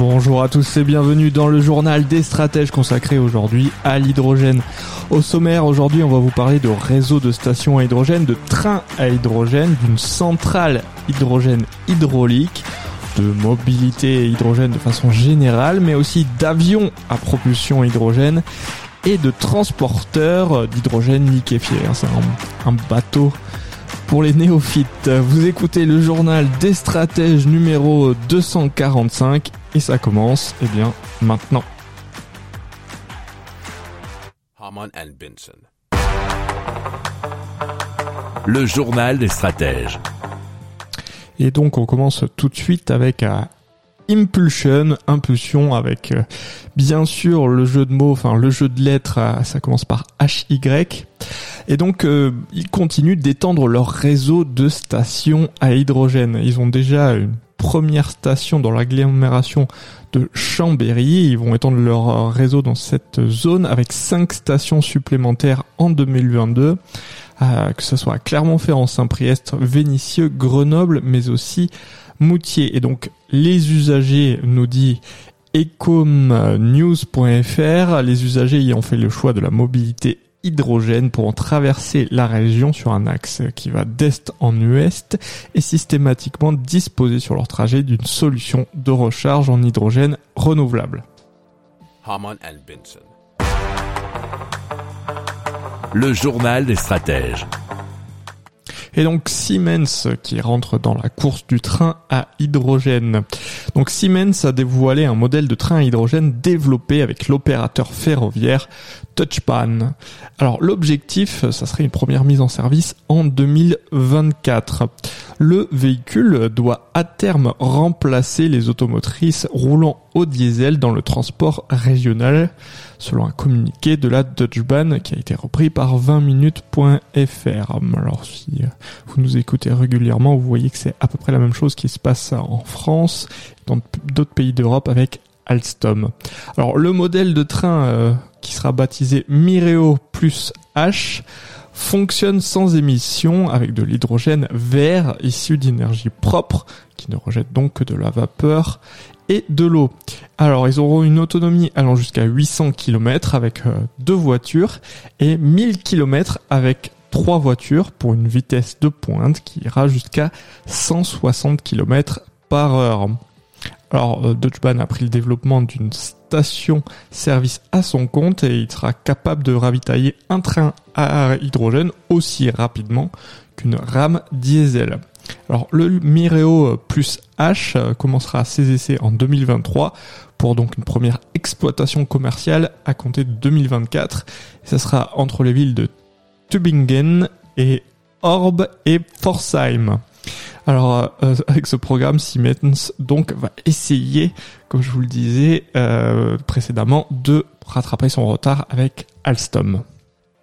Bonjour 0.00 0.42
à 0.42 0.48
tous 0.48 0.78
et 0.78 0.82
bienvenue 0.82 1.30
dans 1.30 1.46
le 1.46 1.60
journal 1.60 2.06
des 2.06 2.22
stratèges 2.22 2.70
consacré 2.70 3.18
aujourd'hui 3.18 3.70
à 3.84 3.98
l'hydrogène. 3.98 4.62
Au 5.10 5.20
sommaire, 5.20 5.66
aujourd'hui, 5.66 6.02
on 6.02 6.08
va 6.08 6.16
vous 6.16 6.30
parler 6.30 6.58
de 6.58 6.70
réseaux 6.70 7.20
de 7.20 7.30
stations 7.30 7.76
à 7.76 7.84
hydrogène, 7.84 8.24
de 8.24 8.34
trains 8.48 8.82
à 8.96 9.10
hydrogène, 9.10 9.76
d'une 9.84 9.98
centrale 9.98 10.84
hydrogène 11.10 11.66
hydraulique, 11.86 12.64
de 13.18 13.24
mobilité 13.24 14.26
hydrogène 14.26 14.70
de 14.70 14.78
façon 14.78 15.10
générale, 15.10 15.80
mais 15.80 15.92
aussi 15.92 16.26
d'avions 16.38 16.90
à 17.10 17.16
propulsion 17.16 17.84
hydrogène 17.84 18.42
et 19.04 19.18
de 19.18 19.30
transporteurs 19.30 20.66
d'hydrogène 20.66 21.30
liquéfié. 21.30 21.76
C'est 21.92 22.06
un, 22.06 22.70
un 22.70 22.76
bateau 22.88 23.34
pour 24.10 24.24
les 24.24 24.32
néophytes. 24.32 25.08
Vous 25.08 25.46
écoutez 25.46 25.86
le 25.86 26.02
journal 26.02 26.44
des 26.58 26.74
stratèges 26.74 27.46
numéro 27.46 28.12
245 28.28 29.50
et 29.76 29.78
ça 29.78 29.98
commence, 29.98 30.52
eh 30.60 30.66
bien, 30.66 30.92
maintenant. 31.22 31.62
Haman 34.60 34.90
and 34.96 35.12
Benson. 35.16 35.52
Le 38.46 38.66
journal 38.66 39.16
des 39.16 39.28
stratèges. 39.28 40.00
Et 41.38 41.52
donc 41.52 41.78
on 41.78 41.86
commence 41.86 42.24
tout 42.34 42.48
de 42.48 42.56
suite 42.56 42.90
avec 42.90 43.22
euh, 43.22 43.42
Impulsion, 44.10 44.98
impulsion 45.06 45.72
avec 45.72 46.10
euh, 46.10 46.24
bien 46.74 47.04
sûr 47.04 47.46
le 47.46 47.64
jeu 47.64 47.86
de 47.86 47.92
mots, 47.92 48.10
enfin 48.10 48.34
le 48.34 48.50
jeu 48.50 48.68
de 48.68 48.80
lettres, 48.80 49.18
euh, 49.18 49.44
ça 49.44 49.60
commence 49.60 49.84
par 49.84 50.04
HY. 50.20 50.60
Et 51.68 51.76
donc 51.76 52.04
euh, 52.04 52.32
ils 52.52 52.68
continuent 52.68 53.16
d'étendre 53.16 53.68
leur 53.68 53.88
réseau 53.88 54.44
de 54.44 54.68
stations 54.68 55.48
à 55.60 55.74
hydrogène. 55.74 56.40
Ils 56.42 56.60
ont 56.60 56.66
déjà 56.66 57.14
une 57.14 57.34
première 57.56 58.10
station 58.10 58.58
dans 58.58 58.70
l'agglomération 58.70 59.68
de 60.12 60.30
Chambéry. 60.32 61.28
Ils 61.30 61.38
vont 61.38 61.54
étendre 61.54 61.76
leur 61.76 62.08
euh, 62.08 62.28
réseau 62.28 62.62
dans 62.62 62.74
cette 62.74 63.20
zone 63.26 63.66
avec 63.66 63.92
cinq 63.92 64.32
stations 64.32 64.80
supplémentaires 64.80 65.64
en 65.78 65.90
2022. 65.90 66.76
Euh, 67.42 67.72
que 67.72 67.82
ce 67.82 67.96
soit 67.96 68.14
à 68.14 68.18
Clermont-Ferrand, 68.18 68.86
Saint-Priest, 68.86 69.54
Vénissieux, 69.58 70.28
Grenoble, 70.28 71.00
mais 71.02 71.28
aussi 71.28 71.70
Moutier. 72.18 72.76
Et 72.76 72.80
donc 72.80 73.10
les 73.30 73.72
usagers, 73.72 74.40
nous 74.42 74.66
dit 74.66 75.00
ecomnews.fr, 75.54 76.82
les 78.02 78.24
usagers 78.24 78.58
ayant 78.58 78.82
fait 78.82 78.96
le 78.96 79.08
choix 79.08 79.32
de 79.32 79.40
la 79.40 79.50
mobilité 79.50 80.18
hydrogène 80.42 81.10
pourront 81.10 81.32
traverser 81.32 82.08
la 82.10 82.26
région 82.26 82.72
sur 82.72 82.92
un 82.92 83.06
axe 83.06 83.42
qui 83.54 83.70
va 83.70 83.84
d'est 83.84 84.32
en 84.40 84.56
ouest 84.56 85.18
et 85.54 85.60
systématiquement 85.60 86.52
disposer 86.52 87.20
sur 87.20 87.34
leur 87.34 87.48
trajet 87.48 87.82
d'une 87.82 88.04
solution 88.04 88.66
de 88.74 88.90
recharge 88.90 89.50
en 89.50 89.62
hydrogène 89.62 90.16
renouvelable. 90.36 91.04
Le 95.92 96.12
journal 96.12 96.66
des 96.66 96.76
stratèges. 96.76 97.46
Et 98.94 99.04
donc 99.04 99.28
Siemens 99.28 100.08
qui 100.22 100.40
rentre 100.40 100.78
dans 100.78 100.94
la 100.94 101.08
course 101.08 101.46
du 101.46 101.60
train 101.60 101.96
à 102.10 102.28
hydrogène. 102.38 103.22
Donc 103.74 103.90
Siemens 103.90 104.44
a 104.44 104.52
dévoilé 104.52 105.04
un 105.04 105.14
modèle 105.14 105.48
de 105.48 105.54
train 105.54 105.76
à 105.76 105.82
hydrogène 105.82 106.40
développé 106.40 107.02
avec 107.02 107.28
l'opérateur 107.28 107.92
ferroviaire 107.92 108.68
Touchpan. 109.14 109.94
Alors 110.38 110.62
l'objectif, 110.62 111.48
ça 111.50 111.66
serait 111.66 111.84
une 111.84 111.90
première 111.90 112.24
mise 112.24 112.40
en 112.40 112.48
service 112.48 112.96
en 113.08 113.24
2024. 113.24 114.88
Le 115.38 115.68
véhicule 115.72 116.48
doit 116.48 116.90
à 116.94 117.04
terme 117.04 117.54
remplacer 117.58 118.48
les 118.48 118.68
automotrices 118.68 119.46
roulant 119.52 120.02
au 120.14 120.26
diesel 120.26 120.78
dans 120.78 120.92
le 120.92 121.02
transport 121.02 121.66
régional, 121.70 122.50
selon 123.00 123.26
un 123.26 123.30
communiqué 123.30 123.96
de 123.96 124.08
la 124.08 124.22
Deutsche 124.22 124.62
Bahn 124.62 125.00
qui 125.00 125.14
a 125.14 125.18
été 125.18 125.34
repris 125.34 125.70
par 125.70 125.98
20minutes.fr. 125.98 127.78
Alors 127.96 128.24
si 128.24 128.62
vous 129.06 129.20
nous 129.20 129.36
écoutez 129.36 129.72
régulièrement, 129.72 130.36
vous 130.36 130.46
voyez 130.46 130.70
que 130.70 130.78
c'est 130.78 130.94
à 131.00 131.08
peu 131.08 131.18
près 131.18 131.32
la 131.32 131.38
même 131.38 131.54
chose 131.54 131.74
qui 131.74 131.88
se 131.88 131.98
passe 131.98 132.32
en 132.32 132.62
France, 132.64 133.28
dans 133.66 133.80
d'autres 134.12 134.34
pays 134.34 134.52
d'Europe 134.52 134.88
avec 134.88 135.20
Alstom. 135.46 136.10
Alors 136.56 136.78
le 136.78 136.92
modèle 136.92 137.34
de 137.34 137.42
train 137.42 137.84
euh, 137.84 138.12
qui 138.42 138.54
sera 138.54 138.70
baptisé 138.70 139.24
Mireo 139.28 139.98
plus 140.12 140.52
H 140.76 141.22
fonctionne 141.72 142.40
sans 142.40 142.76
émission 142.76 143.48
avec 143.48 143.72
de 143.72 143.82
l'hydrogène 143.82 144.46
vert 144.50 145.16
issu 145.22 145.56
d'énergie 145.56 146.10
propre 146.10 146.66
qui 146.96 147.10
ne 147.10 147.16
rejette 147.16 147.52
donc 147.52 147.72
que 147.72 147.84
de 147.84 147.94
la 147.94 148.10
vapeur 148.10 148.80
et 149.30 149.44
de 149.48 149.64
l'eau. 149.64 149.90
Alors 150.36 150.68
ils 150.68 150.78
auront 150.78 151.02
une 151.02 151.18
autonomie 151.18 151.72
allant 151.74 151.96
jusqu'à 151.96 152.24
800 152.24 152.72
km 152.72 153.34
avec 153.34 153.64
euh, 153.64 153.72
deux 153.98 154.12
voitures 154.12 154.80
et 155.20 155.38
1000 155.38 155.78
km 155.78 156.40
avec 156.50 156.92
trois 157.10 157.38
voitures 157.38 157.92
pour 157.92 158.12
une 158.12 158.28
vitesse 158.28 158.78
de 158.80 158.88
pointe 158.88 159.40
qui 159.44 159.60
ira 159.60 159.88
jusqu'à 159.88 160.30
160 160.66 161.62
km 161.62 162.20
par 162.48 162.74
heure. 162.74 163.08
Alors, 163.92 164.26
euh, 164.26 164.34
Deutsche 164.34 164.60
Bahn 164.60 164.80
a 164.80 164.86
pris 164.86 165.04
le 165.04 165.10
développement 165.10 165.62
d'une 165.62 165.92
station-service 165.92 167.60
à 167.72 167.82
son 167.82 168.06
compte 168.06 168.44
et 168.44 168.60
il 168.60 168.70
sera 168.70 168.92
capable 168.92 169.42
de 169.42 169.52
ravitailler 169.52 170.16
un 170.28 170.40
train 170.40 170.74
à 170.94 171.36
hydrogène 171.40 171.90
aussi 172.08 172.50
rapidement 172.50 173.10
qu'une 173.56 173.76
rame 173.76 174.22
diesel. 174.32 175.00
Alors, 175.48 175.66
le 175.72 175.88
Mireo 175.88 176.76
plus 176.76 177.20
H 177.38 177.76
euh, 177.76 177.94
commencera 177.94 178.44
ses 178.44 178.70
essais 178.70 178.98
en 179.00 179.10
2023 179.10 179.92
pour 180.38 180.54
donc 180.54 180.76
une 180.76 180.84
première 180.84 181.20
exploitation 181.34 182.04
commerciale 182.04 182.70
à 182.84 182.94
compter 182.94 183.24
de 183.24 183.32
2024. 183.32 184.26
ça 184.64 184.78
sera 184.78 185.10
entre 185.16 185.44
les 185.44 185.52
villes 185.52 185.74
de 185.74 185.88
Tübingen 186.48 187.28
et 187.56 187.82
Orb 188.22 188.68
et 188.86 188.98
Pforzheim. 188.98 190.00
Alors 190.66 191.12
euh, 191.22 191.34
avec 191.46 191.66
ce 191.66 191.76
programme, 191.76 192.18
Siemens 192.18 192.92
donc 192.98 193.32
va 193.32 193.50
essayer, 193.66 194.32
comme 194.68 194.82
je 194.82 194.90
vous 194.90 195.00
le 195.00 195.06
disais 195.06 195.64
euh, 195.76 196.36
précédemment, 196.46 197.06
de 197.10 197.44
rattraper 197.66 198.08
son 198.08 198.26
retard 198.26 198.66
avec 198.70 199.06
Alstom. 199.24 199.82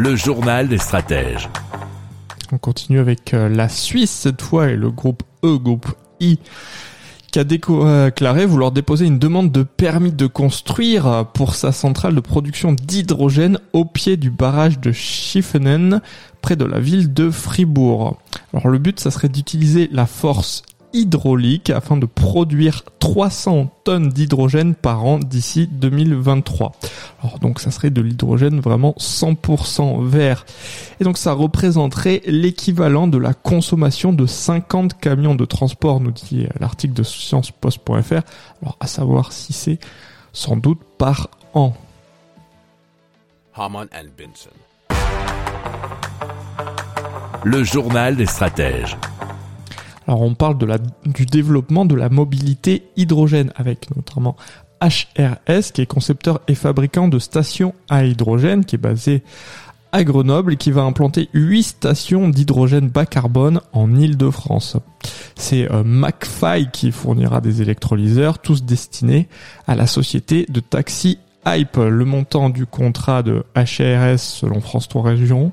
Le 0.00 0.14
journal 0.14 0.68
des 0.68 0.78
stratèges. 0.78 1.48
On 2.52 2.58
continue 2.58 3.00
avec 3.00 3.34
euh, 3.34 3.48
la 3.48 3.68
Suisse 3.68 4.12
cette 4.12 4.42
fois 4.42 4.68
et 4.68 4.76
le 4.76 4.92
groupe 4.92 5.24
E, 5.44 5.58
groupe 5.58 5.88
I, 6.20 6.38
qui 7.32 7.40
a 7.40 7.42
déclaré 7.42 8.46
vouloir 8.46 8.70
déposer 8.70 9.06
une 9.06 9.18
demande 9.18 9.50
de 9.50 9.64
permis 9.64 10.12
de 10.12 10.28
construire 10.28 11.26
pour 11.34 11.56
sa 11.56 11.72
centrale 11.72 12.14
de 12.14 12.20
production 12.20 12.74
d'hydrogène 12.74 13.58
au 13.72 13.84
pied 13.84 14.16
du 14.16 14.30
barrage 14.30 14.78
de 14.78 14.92
Schiffenen, 14.92 16.00
près 16.42 16.54
de 16.54 16.64
la 16.64 16.78
ville 16.78 17.12
de 17.12 17.28
Fribourg. 17.28 18.20
Alors 18.54 18.68
le 18.68 18.78
but, 18.78 19.00
ça 19.00 19.10
serait 19.10 19.28
d'utiliser 19.28 19.88
la 19.90 20.06
force 20.06 20.62
hydraulique 20.92 21.70
afin 21.70 21.96
de 21.96 22.06
produire 22.06 22.82
300 22.98 23.70
tonnes 23.84 24.08
d'hydrogène 24.08 24.74
par 24.74 25.04
an 25.04 25.18
d'ici 25.18 25.68
2023. 25.70 26.72
Alors 27.22 27.38
donc 27.38 27.60
ça 27.60 27.70
serait 27.70 27.90
de 27.90 28.00
l'hydrogène 28.00 28.60
vraiment 28.60 28.94
100% 28.98 30.04
vert. 30.04 30.46
Et 31.00 31.04
donc 31.04 31.18
ça 31.18 31.32
représenterait 31.32 32.22
l'équivalent 32.26 33.06
de 33.06 33.18
la 33.18 33.34
consommation 33.34 34.12
de 34.12 34.26
50 34.26 34.98
camions 34.98 35.34
de 35.34 35.44
transport, 35.44 36.00
nous 36.00 36.12
dit 36.12 36.46
l'article 36.60 36.94
de 36.94 37.02
sciencepost.fr. 37.02 38.22
Alors 38.62 38.76
à 38.80 38.86
savoir 38.86 39.32
si 39.32 39.52
c'est 39.52 39.78
sans 40.32 40.56
doute 40.56 40.80
par 40.98 41.30
an. 41.54 41.74
Harman 43.54 43.88
Benson. 44.16 44.50
Le 47.44 47.64
journal 47.64 48.16
des 48.16 48.26
stratèges. 48.26 48.96
Alors 50.08 50.22
on 50.22 50.34
parle 50.34 50.56
du 51.04 51.26
développement 51.26 51.84
de 51.84 51.94
la 51.94 52.08
mobilité 52.08 52.84
hydrogène 52.96 53.52
avec 53.56 53.94
notamment 53.94 54.36
HRS 54.80 55.72
qui 55.74 55.82
est 55.82 55.86
concepteur 55.86 56.40
et 56.48 56.54
fabricant 56.54 57.08
de 57.08 57.18
stations 57.18 57.74
à 57.90 58.04
hydrogène 58.04 58.64
qui 58.64 58.76
est 58.76 58.78
basé 58.78 59.22
à 59.92 60.04
Grenoble 60.04 60.54
et 60.54 60.56
qui 60.56 60.70
va 60.70 60.82
implanter 60.82 61.28
8 61.34 61.62
stations 61.62 62.28
d'hydrogène 62.28 62.88
bas 62.88 63.04
carbone 63.04 63.60
en 63.72 63.94
Île-de-France. 63.94 64.78
C'est 65.36 65.70
euh, 65.70 66.62
qui 66.72 66.90
fournira 66.90 67.40
des 67.40 67.62
électrolyseurs, 67.62 68.38
tous 68.38 68.64
destinés 68.64 69.28
à 69.66 69.74
la 69.74 69.86
société 69.86 70.46
de 70.48 70.60
taxi 70.60 71.18
Hype. 71.46 71.76
Le 71.76 72.04
montant 72.04 72.50
du 72.50 72.66
contrat 72.66 73.22
de 73.22 73.44
HRS 73.54 74.18
selon 74.18 74.60
France 74.60 74.88
3 74.88 75.02
Régions 75.02 75.52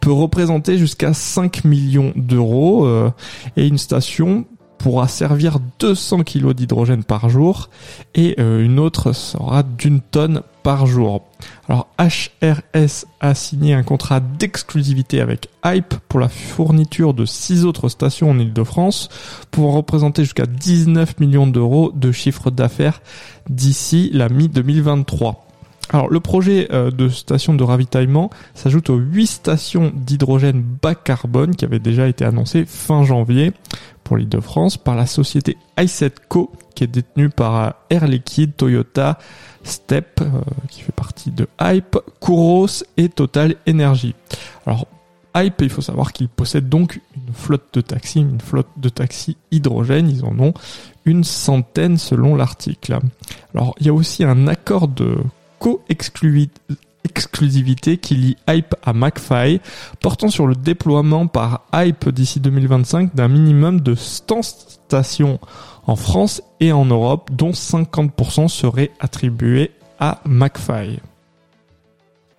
peut 0.00 0.12
représenter 0.12 0.78
jusqu'à 0.78 1.12
5 1.12 1.64
millions 1.64 2.12
d'euros 2.16 2.86
euh, 2.86 3.10
et 3.56 3.66
une 3.66 3.78
station 3.78 4.46
pourra 4.78 5.08
servir 5.08 5.58
200 5.80 6.22
kg 6.22 6.52
d'hydrogène 6.52 7.04
par 7.04 7.28
jour 7.28 7.68
et 8.14 8.36
euh, 8.38 8.64
une 8.64 8.78
autre 8.78 9.12
sera 9.12 9.62
d'une 9.62 10.00
tonne 10.00 10.42
par 10.62 10.86
jour. 10.86 11.22
Alors 11.68 11.88
HRS 11.98 13.06
a 13.20 13.34
signé 13.34 13.74
un 13.74 13.82
contrat 13.82 14.20
d'exclusivité 14.20 15.20
avec 15.20 15.48
Hype 15.64 15.94
pour 16.08 16.20
la 16.20 16.28
fourniture 16.28 17.12
de 17.12 17.24
6 17.24 17.64
autres 17.64 17.88
stations 17.88 18.30
en 18.30 18.38
Ile-de-France 18.38 19.08
pour 19.50 19.72
représenter 19.74 20.22
jusqu'à 20.22 20.46
19 20.46 21.18
millions 21.20 21.46
d'euros 21.46 21.92
de 21.94 22.12
chiffre 22.12 22.50
d'affaires 22.50 23.02
d'ici 23.50 24.10
la 24.12 24.28
mi-2023. 24.28 25.47
Alors 25.90 26.10
le 26.10 26.20
projet 26.20 26.68
euh, 26.72 26.90
de 26.90 27.08
station 27.08 27.54
de 27.54 27.64
ravitaillement 27.64 28.30
s'ajoute 28.54 28.90
aux 28.90 28.96
8 28.96 29.26
stations 29.26 29.92
d'hydrogène 29.94 30.62
bas 30.82 30.94
carbone 30.94 31.56
qui 31.56 31.64
avaient 31.64 31.78
déjà 31.78 32.08
été 32.08 32.24
annoncées 32.24 32.66
fin 32.66 33.04
janvier 33.04 33.52
pour 34.04 34.16
l'île 34.16 34.28
de 34.28 34.40
France 34.40 34.76
par 34.76 34.94
la 34.94 35.06
société 35.06 35.56
i7Co 35.78 36.50
qui 36.74 36.84
est 36.84 36.88
détenue 36.88 37.30
par 37.30 37.74
Air 37.90 38.06
Liquide, 38.06 38.54
Toyota, 38.56 39.18
Step 39.64 40.20
euh, 40.20 40.28
qui 40.68 40.82
fait 40.82 40.92
partie 40.92 41.30
de 41.30 41.48
Hype, 41.60 41.98
Kouros 42.20 42.84
et 42.96 43.08
Total 43.08 43.56
Energy. 43.68 44.14
Alors 44.66 44.86
Hype, 45.34 45.60
il 45.60 45.70
faut 45.70 45.82
savoir 45.82 46.12
qu'ils 46.12 46.28
possèdent 46.28 46.68
donc 46.68 47.00
une 47.16 47.32
flotte 47.32 47.72
de 47.72 47.80
taxis, 47.80 48.20
une 48.20 48.40
flotte 48.40 48.68
de 48.76 48.88
taxis 48.88 49.36
hydrogène, 49.50 50.08
ils 50.08 50.24
en 50.24 50.38
ont 50.38 50.54
une 51.04 51.24
centaine 51.24 51.96
selon 51.96 52.34
l'article. 52.34 52.98
Alors 53.54 53.74
il 53.80 53.86
y 53.86 53.90
a 53.90 53.94
aussi 53.94 54.24
un 54.24 54.46
accord 54.46 54.88
de 54.88 55.16
co-exclusivité 55.58 57.98
qui 57.98 58.14
lie 58.14 58.36
Hype 58.48 58.74
à 58.82 58.92
McFly, 58.92 59.60
portant 60.00 60.28
sur 60.28 60.46
le 60.46 60.54
déploiement 60.54 61.26
par 61.26 61.62
Hype 61.74 62.08
d'ici 62.10 62.40
2025 62.40 63.14
d'un 63.14 63.28
minimum 63.28 63.80
de 63.80 63.94
100 63.94 64.42
stations 64.42 65.38
en 65.86 65.96
France 65.96 66.42
et 66.60 66.72
en 66.72 66.84
Europe, 66.84 67.30
dont 67.32 67.50
50% 67.50 68.48
seraient 68.48 68.90
attribués 69.00 69.72
à 69.98 70.20
McFly. 70.26 71.00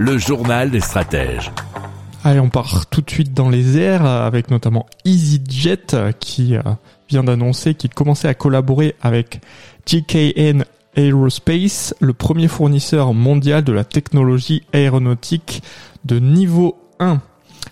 Le 0.00 0.16
journal 0.16 0.70
des 0.70 0.80
stratèges. 0.80 1.50
Allez, 2.22 2.38
on 2.38 2.50
part 2.50 2.86
tout 2.86 3.00
de 3.00 3.10
suite 3.10 3.34
dans 3.34 3.48
les 3.48 3.78
airs 3.78 4.04
avec 4.04 4.50
notamment 4.50 4.86
EasyJet 5.04 6.14
qui 6.20 6.56
euh, 6.56 6.62
vient 7.08 7.24
d'annoncer 7.24 7.74
qu'il 7.74 7.90
commençait 7.90 8.28
à 8.28 8.34
collaborer 8.34 8.94
avec 9.02 9.40
GKN 9.86 10.64
Aerospace, 10.94 11.94
le 12.00 12.12
premier 12.12 12.46
fournisseur 12.46 13.12
mondial 13.12 13.64
de 13.64 13.72
la 13.72 13.82
technologie 13.82 14.62
aéronautique 14.72 15.62
de 16.04 16.20
niveau 16.20 16.78
1. 17.00 17.20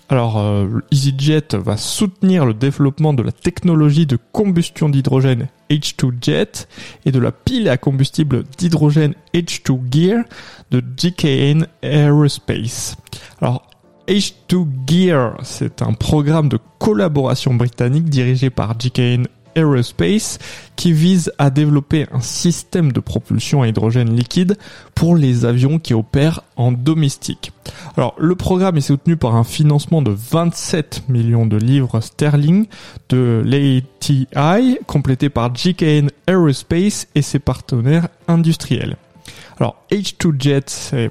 Alors, 0.08 0.38
euh, 0.38 0.80
EasyJet 0.92 1.56
va 1.56 1.76
soutenir 1.76 2.46
le 2.46 2.54
développement 2.54 3.12
de 3.12 3.24
la 3.24 3.32
technologie 3.32 4.06
de 4.06 4.16
combustion 4.30 4.88
d'hydrogène 4.88 5.48
H2Jet 5.68 6.68
et 7.04 7.10
de 7.10 7.18
la 7.18 7.32
pile 7.32 7.68
à 7.68 7.76
combustible 7.76 8.44
d'hydrogène 8.56 9.14
H2 9.34 9.80
Gear 9.90 10.24
de 10.70 10.80
GKN 10.80 11.66
Aerospace. 11.82 12.96
Alors, 13.40 13.68
H2 14.06 14.66
Gear, 14.86 15.36
c'est 15.42 15.82
un 15.82 15.92
programme 15.92 16.48
de 16.48 16.60
collaboration 16.78 17.54
britannique 17.54 18.08
dirigé 18.08 18.50
par 18.50 18.78
GKN 18.78 19.26
Aerospace 19.56 20.38
qui 20.76 20.92
vise 20.92 21.32
à 21.38 21.50
développer 21.50 22.06
un 22.12 22.20
système 22.20 22.92
de 22.92 23.00
propulsion 23.00 23.62
à 23.62 23.68
hydrogène 23.68 24.14
liquide 24.14 24.56
pour 24.94 25.16
les 25.16 25.44
avions 25.44 25.78
qui 25.78 25.94
opèrent 25.94 26.42
en 26.56 26.70
domestique. 26.70 27.52
Alors 27.96 28.14
le 28.18 28.34
programme 28.36 28.76
est 28.76 28.82
soutenu 28.82 29.16
par 29.16 29.34
un 29.34 29.44
financement 29.44 30.02
de 30.02 30.10
27 30.10 31.08
millions 31.08 31.46
de 31.46 31.56
livres 31.56 32.00
sterling 32.00 32.66
de 33.08 33.42
l'ATI 33.44 34.28
complété 34.86 35.28
par 35.30 35.52
GKN 35.52 36.10
Aerospace 36.26 37.08
et 37.14 37.22
ses 37.22 37.38
partenaires 37.38 38.08
industriels. 38.28 38.96
Alors 39.58 39.82
H2Jet 39.90 40.64
c'est 40.66 41.10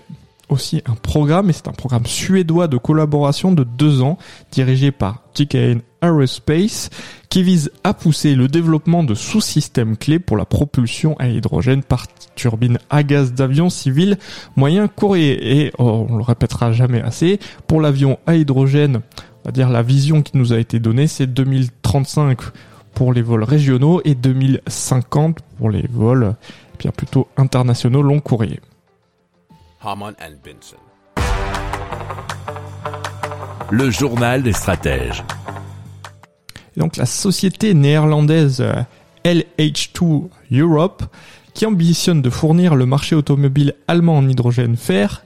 aussi 0.50 0.82
un 0.86 0.96
programme, 0.96 1.50
et 1.50 1.54
c'est 1.54 1.68
un 1.68 1.74
programme 1.74 2.06
suédois 2.06 2.68
de 2.68 2.78
collaboration 2.78 3.52
de 3.52 3.64
deux 3.64 4.02
ans, 4.02 4.18
dirigé 4.52 4.92
par 4.92 5.24
GKN 5.36 5.80
Aerospace, 6.02 6.90
qui 7.30 7.44
vise 7.44 7.72
à 7.84 7.94
pousser 7.94 8.36
le 8.36 8.48
développement 8.48 9.04
de 9.04 9.14
sous-systèmes 9.14 9.98
clés 9.98 10.20
pour 10.20 10.38
la 10.38 10.46
propulsion 10.46 11.16
à 11.20 11.28
hydrogène 11.28 11.84
par 11.84 12.08
turbine 12.36 12.78
à 12.90 13.04
gaz 13.04 13.34
d'avion 13.34 13.70
civil 13.70 14.18
moyen 14.56 14.88
courrier. 14.88 15.62
Et 15.62 15.72
oh, 15.78 16.06
on 16.10 16.18
le 16.18 16.24
répétera 16.24 16.72
jamais 16.72 17.02
assez, 17.02 17.40
pour 17.68 17.82
l'avion 17.82 18.20
à 18.26 18.36
hydrogène, 18.36 19.02
on 19.44 19.50
va 19.50 19.52
dire 19.52 19.70
la 19.70 19.82
vision 19.82 20.22
qui 20.22 20.38
nous 20.38 20.54
a 20.54 20.60
été 20.60 20.80
donnée, 20.80 21.08
c'est 21.08 21.28
2035 21.28 22.40
pour 22.94 23.14
les 23.14 23.22
vols 23.22 23.44
régionaux 23.44 24.02
et 24.06 24.16
2050 24.16 25.40
pour 25.58 25.70
les 25.70 25.86
vols 25.92 26.36
eh 26.74 26.78
bien 26.78 26.92
plutôt 26.92 27.28
internationaux 27.38 28.02
long 28.02 28.20
courrier. 28.20 28.60
Harman 29.86 30.14
and 30.20 30.38
Benson. 30.44 30.78
Le 33.70 33.92
journal 33.92 34.42
des 34.42 34.54
stratèges. 34.54 35.24
Donc 36.76 36.98
la 36.98 37.06
société 37.06 37.74
néerlandaise 37.76 38.62
euh, 38.62 38.82
LH2 39.24 40.30
Europe, 40.52 41.04
qui 41.54 41.66
ambitionne 41.66 42.22
de 42.22 42.30
fournir 42.30 42.76
le 42.76 42.86
marché 42.86 43.16
automobile 43.16 43.76
allemand 43.88 44.18
en 44.18 44.28
hydrogène 44.28 44.76
fer, 44.76 45.24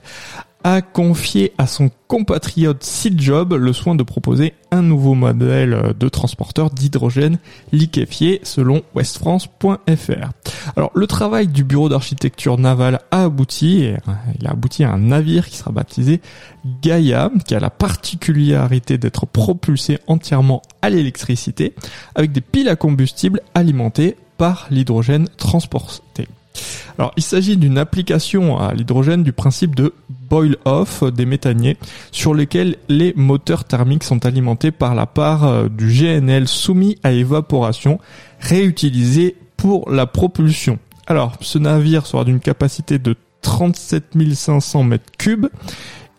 a 0.64 0.82
confié 0.82 1.52
à 1.58 1.66
son 1.66 1.90
compatriote 2.08 2.86
Job 3.16 3.54
le 3.54 3.72
soin 3.72 3.94
de 3.94 4.02
proposer 4.02 4.54
un 4.70 4.82
nouveau 4.82 5.14
modèle 5.14 5.94
de 5.98 6.08
transporteur 6.08 6.70
d'hydrogène 6.70 7.38
liquéfié 7.72 8.40
selon 8.42 8.82
westfrance.fr. 8.94 10.30
Alors 10.76 10.90
le 10.94 11.06
travail 11.06 11.48
du 11.48 11.64
bureau 11.64 11.88
d'architecture 11.88 12.58
navale 12.58 13.00
a 13.10 13.24
abouti, 13.24 13.86
euh, 13.86 13.96
il 14.38 14.46
a 14.46 14.50
abouti 14.50 14.84
à 14.84 14.92
un 14.92 14.98
navire 14.98 15.48
qui 15.48 15.56
sera 15.56 15.72
baptisé 15.72 16.20
Gaia, 16.82 17.30
qui 17.46 17.54
a 17.54 17.60
la 17.60 17.70
particularité 17.70 18.98
d'être 18.98 19.26
propulsé 19.26 19.98
entièrement 20.06 20.62
à 20.82 20.90
l'électricité, 20.90 21.74
avec 22.14 22.32
des 22.32 22.40
piles 22.40 22.68
à 22.68 22.76
combustible 22.76 23.40
alimentées 23.54 24.16
par 24.36 24.66
l'hydrogène 24.70 25.28
transporté. 25.36 26.28
Alors, 27.00 27.14
il 27.16 27.22
s'agit 27.22 27.56
d'une 27.56 27.78
application 27.78 28.58
à 28.58 28.74
l'hydrogène 28.74 29.22
du 29.22 29.32
principe 29.32 29.74
de 29.74 29.94
boil-off 30.28 31.02
des 31.02 31.24
méthaniers 31.24 31.78
sur 32.12 32.34
lesquels 32.34 32.76
les 32.90 33.14
moteurs 33.16 33.64
thermiques 33.64 34.04
sont 34.04 34.26
alimentés 34.26 34.70
par 34.70 34.94
la 34.94 35.06
part 35.06 35.46
euh, 35.46 35.68
du 35.70 35.88
GNL 35.88 36.46
soumis 36.46 36.98
à 37.02 37.12
évaporation 37.12 38.00
réutilisé 38.38 39.34
pour 39.56 39.90
la 39.90 40.04
propulsion. 40.04 40.78
Alors, 41.06 41.38
ce 41.40 41.56
navire 41.56 42.04
sera 42.04 42.24
d'une 42.24 42.38
capacité 42.38 42.98
de 42.98 43.16
37 43.40 44.34
500 44.34 44.82
mètres 44.82 45.10
cubes 45.16 45.46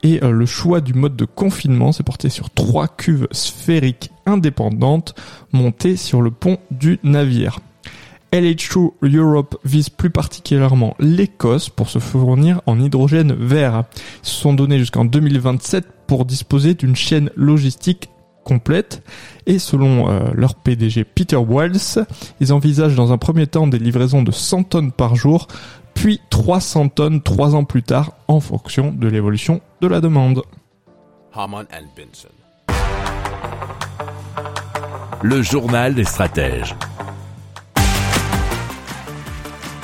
et 0.02 0.24
euh, 0.24 0.32
le 0.32 0.48
choix 0.48 0.82
du 0.82 0.96
mode 0.96 1.16
de 1.16 1.26
confinement 1.26 1.92
s'est 1.92 2.02
porté 2.02 2.30
sur 2.30 2.50
trois 2.50 2.88
cuves 2.88 3.28
sphériques 3.30 4.10
indépendantes 4.26 5.14
montées 5.52 5.96
sur 5.96 6.24
le 6.24 6.32
pont 6.32 6.58
du 6.72 6.98
navire. 7.04 7.60
LH2 8.32 8.92
Europe 9.16 9.58
vise 9.66 9.90
plus 9.90 10.10
particulièrement 10.10 10.96
l'Écosse 11.00 11.70
pour 11.70 11.90
se 11.90 12.00
fournir 12.00 12.62
en 12.66 12.80
hydrogène 12.80 13.34
vert. 13.34 13.84
Ils 14.24 14.28
se 14.28 14.36
sont 14.36 14.54
donnés 14.54 14.80
jusqu'en 14.80 15.06
2027 15.06 15.86
pour 16.08 16.26
disposer 16.26 16.74
d'une 16.74 16.96
chaîne 16.96 17.30
logistique 17.36 18.10
complète 18.44 19.04
et 19.46 19.60
selon 19.60 20.10
euh, 20.10 20.32
leur 20.34 20.56
PDG 20.56 21.04
Peter 21.04 21.38
Wells, 21.38 22.06
ils 22.40 22.54
envisagent 22.54 22.96
dans 22.96 23.12
un 23.12 23.18
premier 23.18 23.48
temps 23.48 23.68
des 23.68 23.80
livraisons 23.80 24.24
de 24.24 24.32
100 24.32 24.64
tonnes 24.64 24.92
par 24.92 25.16
jour, 25.16 25.48
puis 25.94 26.22
300 26.30 26.90
tonnes 26.90 27.22
trois 27.22 27.56
ans 27.56 27.66
plus 27.66 27.84
tard 27.84 28.14
en 28.28 28.40
fonction 28.40 28.92
de 28.92 29.08
l'évolution 29.08 29.62
de 29.82 29.88
la 29.88 30.02
demande. 30.02 30.42
Le 35.22 35.42
journal 35.42 35.94
des 35.94 36.04
stratèges. 36.04 36.76